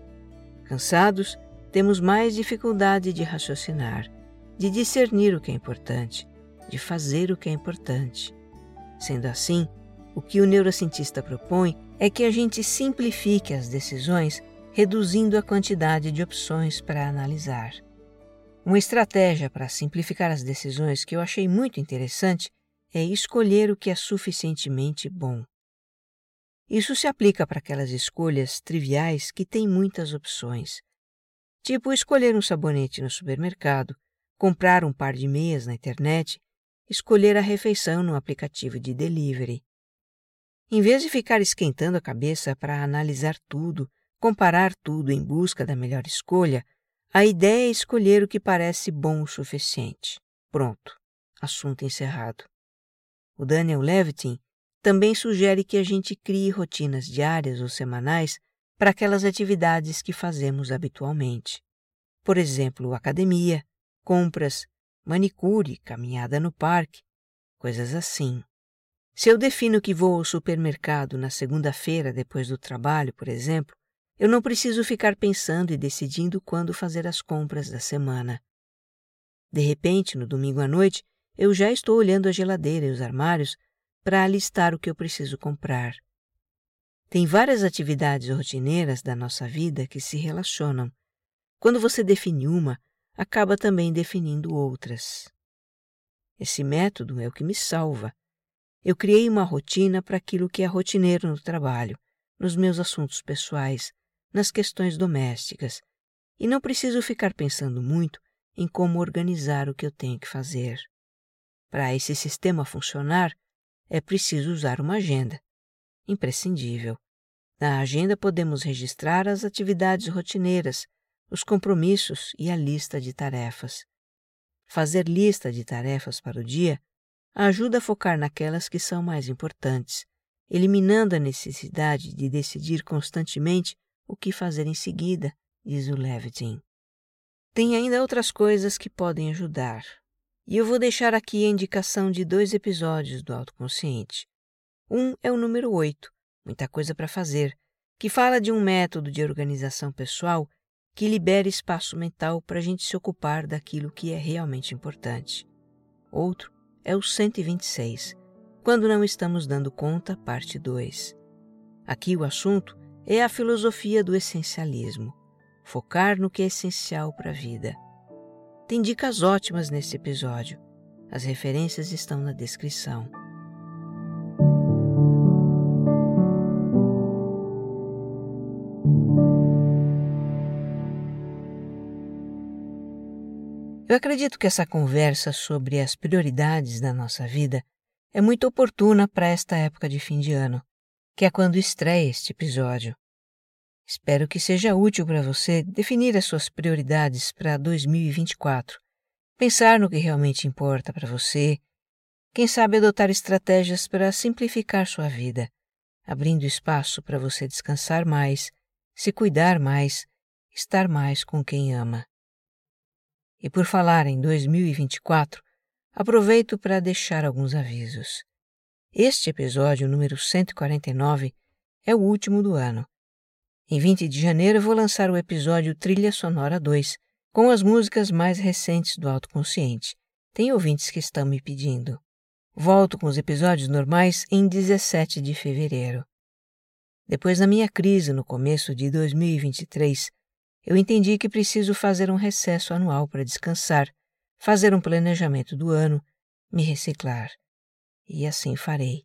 Cansados, 0.64 1.38
temos 1.70 2.00
mais 2.00 2.34
dificuldade 2.34 3.12
de 3.12 3.22
raciocinar, 3.22 4.10
de 4.56 4.70
discernir 4.70 5.34
o 5.34 5.40
que 5.40 5.50
é 5.50 5.54
importante, 5.54 6.28
de 6.68 6.78
fazer 6.78 7.30
o 7.30 7.36
que 7.36 7.48
é 7.48 7.52
importante. 7.52 8.34
Sendo 8.98 9.26
assim, 9.26 9.68
o 10.14 10.20
que 10.20 10.40
o 10.40 10.46
neurocientista 10.46 11.22
propõe 11.22 11.76
é 11.98 12.10
que 12.10 12.24
a 12.24 12.30
gente 12.30 12.62
simplifique 12.64 13.54
as 13.54 13.68
decisões, 13.68 14.42
reduzindo 14.78 15.36
a 15.36 15.42
quantidade 15.42 16.12
de 16.12 16.22
opções 16.22 16.80
para 16.80 17.08
analisar. 17.08 17.72
Uma 18.64 18.78
estratégia 18.78 19.50
para 19.50 19.68
simplificar 19.68 20.30
as 20.30 20.44
decisões 20.44 21.04
que 21.04 21.16
eu 21.16 21.20
achei 21.20 21.48
muito 21.48 21.80
interessante 21.80 22.48
é 22.94 23.02
escolher 23.02 23.72
o 23.72 23.76
que 23.76 23.90
é 23.90 23.96
suficientemente 23.96 25.10
bom. 25.10 25.42
Isso 26.70 26.94
se 26.94 27.08
aplica 27.08 27.44
para 27.44 27.58
aquelas 27.58 27.90
escolhas 27.90 28.60
triviais 28.60 29.32
que 29.32 29.44
têm 29.44 29.66
muitas 29.66 30.14
opções, 30.14 30.80
tipo 31.60 31.92
escolher 31.92 32.36
um 32.36 32.40
sabonete 32.40 33.02
no 33.02 33.10
supermercado, 33.10 33.96
comprar 34.38 34.84
um 34.84 34.92
par 34.92 35.12
de 35.12 35.26
meias 35.26 35.66
na 35.66 35.74
internet, 35.74 36.38
escolher 36.88 37.36
a 37.36 37.40
refeição 37.40 38.00
no 38.04 38.14
aplicativo 38.14 38.78
de 38.78 38.94
delivery. 38.94 39.60
Em 40.70 40.80
vez 40.80 41.02
de 41.02 41.10
ficar 41.10 41.40
esquentando 41.40 41.98
a 41.98 42.00
cabeça 42.00 42.54
para 42.54 42.80
analisar 42.80 43.36
tudo, 43.48 43.90
comparar 44.20 44.74
tudo 44.82 45.12
em 45.12 45.22
busca 45.24 45.64
da 45.64 45.76
melhor 45.76 46.06
escolha, 46.06 46.64
a 47.12 47.24
ideia 47.24 47.68
é 47.68 47.70
escolher 47.70 48.22
o 48.22 48.28
que 48.28 48.40
parece 48.40 48.90
bom 48.90 49.22
o 49.22 49.26
suficiente. 49.26 50.20
Pronto, 50.50 50.98
assunto 51.40 51.84
encerrado. 51.84 52.44
O 53.36 53.46
Daniel 53.46 53.80
Levitin 53.80 54.38
também 54.82 55.14
sugere 55.14 55.64
que 55.64 55.76
a 55.76 55.82
gente 55.82 56.16
crie 56.16 56.50
rotinas 56.50 57.06
diárias 57.06 57.60
ou 57.60 57.68
semanais 57.68 58.38
para 58.76 58.90
aquelas 58.90 59.24
atividades 59.24 60.02
que 60.02 60.12
fazemos 60.12 60.70
habitualmente. 60.70 61.60
Por 62.22 62.36
exemplo, 62.36 62.94
academia, 62.94 63.64
compras, 64.04 64.66
manicure, 65.04 65.78
caminhada 65.78 66.38
no 66.38 66.52
parque, 66.52 67.02
coisas 67.58 67.94
assim. 67.94 68.42
Se 69.14 69.28
eu 69.28 69.38
defino 69.38 69.80
que 69.80 69.92
vou 69.92 70.14
ao 70.14 70.24
supermercado 70.24 71.18
na 71.18 71.30
segunda-feira 71.30 72.12
depois 72.12 72.48
do 72.48 72.56
trabalho, 72.56 73.12
por 73.14 73.28
exemplo, 73.28 73.74
eu 74.18 74.28
não 74.28 74.42
preciso 74.42 74.82
ficar 74.82 75.14
pensando 75.14 75.72
e 75.72 75.76
decidindo 75.76 76.40
quando 76.40 76.74
fazer 76.74 77.06
as 77.06 77.22
compras 77.22 77.70
da 77.70 77.78
semana. 77.78 78.42
De 79.50 79.60
repente, 79.60 80.18
no 80.18 80.26
domingo 80.26 80.60
à 80.60 80.66
noite, 80.66 81.04
eu 81.36 81.54
já 81.54 81.70
estou 81.70 81.96
olhando 81.96 82.28
a 82.28 82.32
geladeira 82.32 82.86
e 82.86 82.90
os 82.90 83.00
armários 83.00 83.56
para 84.02 84.24
alistar 84.24 84.74
o 84.74 84.78
que 84.78 84.90
eu 84.90 84.94
preciso 84.94 85.38
comprar. 85.38 85.94
Tem 87.08 87.26
várias 87.26 87.62
atividades 87.62 88.28
rotineiras 88.28 89.02
da 89.02 89.14
nossa 89.14 89.46
vida 89.46 89.86
que 89.86 90.00
se 90.00 90.16
relacionam. 90.16 90.92
Quando 91.60 91.80
você 91.80 92.02
define 92.02 92.48
uma, 92.48 92.78
acaba 93.16 93.56
também 93.56 93.92
definindo 93.92 94.52
outras. 94.52 95.32
Esse 96.38 96.62
método 96.62 97.20
é 97.20 97.26
o 97.26 97.32
que 97.32 97.44
me 97.44 97.54
salva. 97.54 98.12
Eu 98.84 98.94
criei 98.94 99.28
uma 99.28 99.42
rotina 99.42 100.02
para 100.02 100.16
aquilo 100.16 100.48
que 100.48 100.62
é 100.62 100.66
rotineiro 100.66 101.28
no 101.28 101.40
trabalho, 101.40 101.98
nos 102.38 102.54
meus 102.56 102.78
assuntos 102.78 103.22
pessoais, 103.22 103.92
nas 104.32 104.50
questões 104.50 104.96
domésticas, 104.96 105.80
e 106.38 106.46
não 106.46 106.60
preciso 106.60 107.02
ficar 107.02 107.34
pensando 107.34 107.82
muito 107.82 108.20
em 108.56 108.68
como 108.68 108.98
organizar 108.98 109.68
o 109.68 109.74
que 109.74 109.86
eu 109.86 109.90
tenho 109.90 110.18
que 110.18 110.28
fazer. 110.28 110.78
Para 111.70 111.94
esse 111.94 112.14
sistema 112.14 112.64
funcionar, 112.64 113.32
é 113.88 114.00
preciso 114.00 114.52
usar 114.52 114.80
uma 114.80 114.96
agenda 114.96 115.40
imprescindível. 116.06 116.96
Na 117.60 117.80
agenda 117.80 118.16
podemos 118.16 118.62
registrar 118.62 119.28
as 119.28 119.44
atividades 119.44 120.08
rotineiras, 120.08 120.86
os 121.30 121.44
compromissos 121.44 122.32
e 122.38 122.50
a 122.50 122.56
lista 122.56 123.00
de 123.00 123.12
tarefas. 123.12 123.84
Fazer 124.66 125.06
lista 125.06 125.52
de 125.52 125.64
tarefas 125.64 126.20
para 126.20 126.40
o 126.40 126.44
dia 126.44 126.80
ajuda 127.34 127.78
a 127.78 127.80
focar 127.80 128.18
naquelas 128.18 128.68
que 128.68 128.78
são 128.78 129.02
mais 129.02 129.28
importantes, 129.28 130.06
eliminando 130.48 131.14
a 131.14 131.18
necessidade 131.18 132.14
de 132.14 132.30
decidir 132.30 132.82
constantemente 132.82 133.76
o 134.08 134.16
que 134.16 134.32
fazer 134.32 134.66
em 134.66 134.74
seguida, 134.74 135.32
diz 135.64 135.86
o 135.88 135.94
Levitin. 135.94 136.58
Tem 137.52 137.76
ainda 137.76 138.00
outras 138.00 138.30
coisas 138.30 138.78
que 138.78 138.88
podem 138.88 139.30
ajudar, 139.30 139.84
e 140.46 140.56
eu 140.56 140.64
vou 140.64 140.78
deixar 140.78 141.12
aqui 141.12 141.44
a 141.44 141.48
indicação 141.48 142.10
de 142.10 142.24
dois 142.24 142.54
episódios 142.54 143.22
do 143.22 143.34
Autoconsciente. 143.34 144.26
Um 144.90 145.14
é 145.22 145.30
o 145.30 145.36
número 145.36 145.70
8, 145.70 146.10
Muita 146.46 146.66
Coisa 146.66 146.94
para 146.94 147.06
Fazer, 147.06 147.54
que 147.98 148.08
fala 148.08 148.40
de 148.40 148.50
um 148.50 148.60
método 148.60 149.10
de 149.10 149.22
organização 149.22 149.92
pessoal 149.92 150.48
que 150.94 151.06
libera 151.06 151.46
espaço 151.46 151.96
mental 151.96 152.40
para 152.40 152.58
a 152.58 152.62
gente 152.62 152.82
se 152.82 152.96
ocupar 152.96 153.46
daquilo 153.46 153.92
que 153.92 154.12
é 154.12 154.16
realmente 154.16 154.74
importante. 154.74 155.46
Outro 156.10 156.50
é 156.82 156.96
o 156.96 157.02
126, 157.02 158.16
Quando 158.64 158.88
Não 158.88 159.04
Estamos 159.04 159.46
Dando 159.46 159.70
Conta, 159.70 160.16
parte 160.16 160.58
2. 160.58 161.14
Aqui 161.86 162.16
o 162.16 162.24
assunto 162.24 162.77
é 163.10 163.24
a 163.24 163.28
filosofia 163.28 164.04
do 164.04 164.14
essencialismo, 164.14 165.14
focar 165.64 166.20
no 166.20 166.28
que 166.28 166.42
é 166.42 166.46
essencial 166.46 167.10
para 167.10 167.30
a 167.30 167.32
vida. 167.32 167.74
Tem 168.68 168.82
dicas 168.82 169.22
ótimas 169.22 169.70
nesse 169.70 169.96
episódio. 169.96 170.60
As 171.10 171.24
referências 171.24 171.90
estão 171.90 172.20
na 172.20 172.32
descrição. 172.32 173.10
Eu 183.88 183.96
acredito 183.96 184.38
que 184.38 184.46
essa 184.46 184.66
conversa 184.66 185.32
sobre 185.32 185.80
as 185.80 185.96
prioridades 185.96 186.78
da 186.78 186.92
nossa 186.92 187.26
vida 187.26 187.64
é 188.12 188.20
muito 188.20 188.46
oportuna 188.46 189.08
para 189.08 189.28
esta 189.28 189.56
época 189.56 189.88
de 189.88 189.98
fim 189.98 190.20
de 190.20 190.34
ano, 190.34 190.62
que 191.18 191.24
é 191.24 191.30
quando 191.32 191.56
estreia 191.56 192.08
este 192.08 192.30
episódio. 192.30 192.96
Espero 193.84 194.28
que 194.28 194.38
seja 194.38 194.76
útil 194.76 195.04
para 195.04 195.20
você 195.20 195.64
definir 195.64 196.16
as 196.16 196.24
suas 196.24 196.48
prioridades 196.48 197.32
para 197.32 197.56
2024, 197.56 198.78
pensar 199.36 199.80
no 199.80 199.90
que 199.90 199.96
realmente 199.96 200.46
importa 200.46 200.92
para 200.92 201.08
você, 201.08 201.58
quem 202.32 202.46
sabe 202.46 202.76
adotar 202.76 203.10
estratégias 203.10 203.88
para 203.88 204.12
simplificar 204.12 204.86
sua 204.86 205.08
vida, 205.08 205.50
abrindo 206.06 206.44
espaço 206.44 207.02
para 207.02 207.18
você 207.18 207.48
descansar 207.48 208.06
mais, 208.06 208.52
se 208.94 209.10
cuidar 209.10 209.58
mais, 209.58 210.06
estar 210.54 210.86
mais 210.86 211.24
com 211.24 211.42
quem 211.42 211.74
ama. 211.74 212.06
E 213.42 213.50
por 213.50 213.64
falar 213.64 214.06
em 214.06 214.20
2024, 214.20 215.42
aproveito 215.92 216.56
para 216.56 216.78
deixar 216.78 217.24
alguns 217.24 217.56
avisos. 217.56 218.27
Este 218.92 219.30
episódio 219.30 219.88
número 219.88 220.16
149 220.16 221.34
é 221.86 221.94
o 221.94 221.98
último 221.98 222.42
do 222.42 222.54
ano 222.54 222.86
em 223.70 223.78
20 223.78 224.08
de 224.08 224.18
janeiro, 224.18 224.62
vou 224.62 224.72
lançar 224.72 225.10
o 225.10 225.16
episódio 225.16 225.74
Trilha 225.74 226.10
Sonora 226.10 226.58
2, 226.58 226.96
com 227.30 227.50
as 227.50 227.62
músicas 227.62 228.10
mais 228.10 228.38
recentes 228.38 228.96
do 228.96 229.10
Autoconsciente. 229.10 229.94
Tem 230.32 230.50
ouvintes 230.50 230.90
que 230.90 230.98
estão 230.98 231.26
me 231.26 231.38
pedindo. 231.38 232.00
Volto 232.54 232.96
com 232.96 233.06
os 233.06 233.18
episódios 233.18 233.68
normais 233.68 234.24
em 234.30 234.48
17 234.48 235.20
de 235.20 235.34
fevereiro. 235.34 236.02
Depois 237.06 237.40
da 237.40 237.46
minha 237.46 237.68
crise 237.68 238.10
no 238.10 238.24
começo 238.24 238.74
de 238.74 238.90
2023, 238.90 240.10
eu 240.64 240.74
entendi 240.74 241.18
que 241.18 241.28
preciso 241.28 241.74
fazer 241.74 242.10
um 242.10 242.16
recesso 242.16 242.72
anual 242.72 243.06
para 243.06 243.22
descansar, 243.22 243.86
fazer 244.38 244.72
um 244.72 244.80
planejamento 244.80 245.54
do 245.54 245.68
ano, 245.68 246.02
me 246.50 246.62
reciclar. 246.62 247.28
E 248.08 248.26
assim 248.26 248.56
farei. 248.56 249.04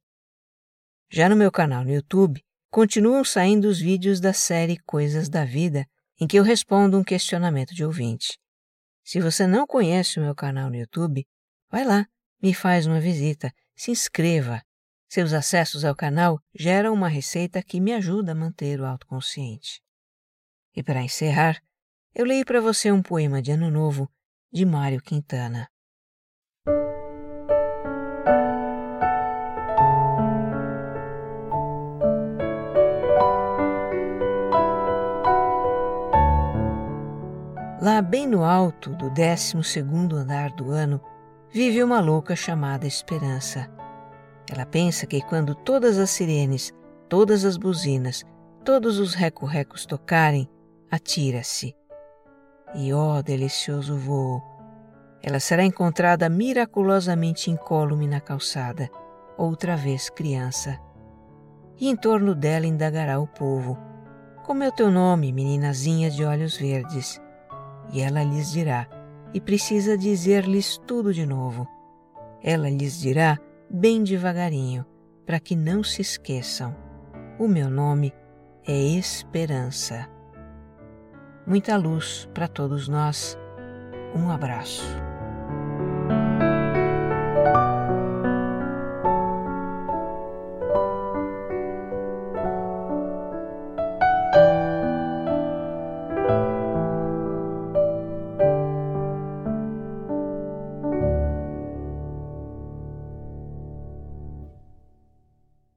Já 1.10 1.28
no 1.28 1.36
meu 1.36 1.52
canal 1.52 1.84
no 1.84 1.92
YouTube, 1.92 2.44
continuam 2.72 3.24
saindo 3.24 3.68
os 3.68 3.80
vídeos 3.80 4.20
da 4.20 4.34
série 4.34 4.78
Coisas 4.80 5.30
da 5.30 5.44
Vida, 5.44 5.86
em 6.20 6.26
que 6.26 6.38
eu 6.38 6.44
respondo 6.44 6.98
um 6.98 7.04
questionamento 7.04 7.74
de 7.76 7.84
ouvinte. 7.84 8.40
Se 9.04 9.20
você 9.20 9.46
não 9.46 9.68
conhece 9.68 10.20
o 10.20 10.24
meu 10.24 10.34
canal 10.34 10.70
no 10.70 10.76
YouTube, 10.76 11.28
vai 11.70 11.84
lá, 11.84 12.08
me 12.42 12.54
faz 12.54 12.88
uma 12.88 13.00
visita, 13.00 13.54
se 13.76 13.92
inscreva. 13.92 14.64
Seus 15.10 15.34
acessos 15.34 15.84
ao 15.84 15.96
canal 15.96 16.40
geram 16.56 16.94
uma 16.94 17.10
receita 17.10 17.62
que 17.62 17.80
me 17.80 17.94
ajuda 17.94 18.32
a 18.32 18.36
manter 18.36 18.80
o 18.80 18.86
autoconsciente. 18.86 19.84
E 20.76 20.82
para 20.82 21.04
encerrar, 21.04 21.62
eu 22.16 22.26
leio 22.26 22.46
para 22.46 22.62
você 22.62 22.92
um 22.92 23.02
poema 23.02 23.42
de 23.42 23.52
Ano 23.52 23.70
Novo 23.70 24.10
de 24.52 24.66
Mário 24.66 25.02
Quintana. 25.02 25.70
Lá 37.84 38.02
bem 38.02 38.26
no 38.26 38.46
alto 38.46 38.92
do 38.92 39.10
décimo 39.10 39.62
segundo 39.62 40.16
andar 40.16 40.52
do 40.52 40.72
ano, 40.72 41.02
vive 41.52 41.84
uma 41.84 42.00
louca 42.00 42.34
chamada 42.34 42.88
Esperança. 42.88 43.70
Ela 44.50 44.66
pensa 44.66 45.06
que 45.06 45.22
quando 45.22 45.54
todas 45.54 45.98
as 45.98 46.10
sirenes, 46.10 46.74
todas 47.10 47.44
as 47.44 47.58
buzinas, 47.58 48.24
todos 48.64 49.00
os 49.00 49.14
recorrecos 49.14 49.86
tocarem, 49.86 50.50
atira-se. 50.90 51.76
E 52.74 52.94
ó, 52.94 53.18
oh, 53.18 53.22
delicioso 53.22 53.98
voo! 53.98 54.42
Ela 55.22 55.42
será 55.42 55.66
encontrada 55.66 56.30
miraculosamente 56.30 57.52
incólume 57.52 58.08
na 58.08 58.22
calçada, 58.22 58.90
outra 59.38 59.76
vez 59.76 60.10
criança. 60.10 60.80
E 61.78 61.90
em 61.90 61.98
torno 61.98 62.34
dela 62.34 62.66
indagará 62.66 63.20
o 63.20 63.28
povo: 63.28 63.78
Como 64.46 64.64
é 64.64 64.70
o 64.70 64.72
teu 64.72 64.90
nome, 64.90 65.34
meninazinha 65.34 66.10
de 66.10 66.24
olhos 66.24 66.56
verdes? 66.56 67.22
E 67.92 68.02
ela 68.02 68.24
lhes 68.24 68.52
dirá, 68.52 68.88
e 69.34 69.42
precisa 69.42 69.98
dizer-lhes 69.98 70.78
tudo 70.86 71.14
de 71.14 71.26
novo. 71.26 71.68
Ela 72.42 72.70
lhes 72.70 73.00
dirá 73.00 73.40
bem 73.70 74.04
devagarinho, 74.04 74.86
para 75.26 75.40
que 75.40 75.56
não 75.56 75.84
se 75.84 76.02
esqueçam. 76.02 76.76
O 77.40 77.48
meu 77.48 77.70
nome 77.70 78.14
é 78.68 78.74
Esperança. 78.74 80.08
Muita 81.46 81.76
luz 81.76 82.30
para 82.34 82.48
todos 82.48 82.88
nós. 82.88 83.38
Um 84.16 84.30
abraço. 84.30 84.84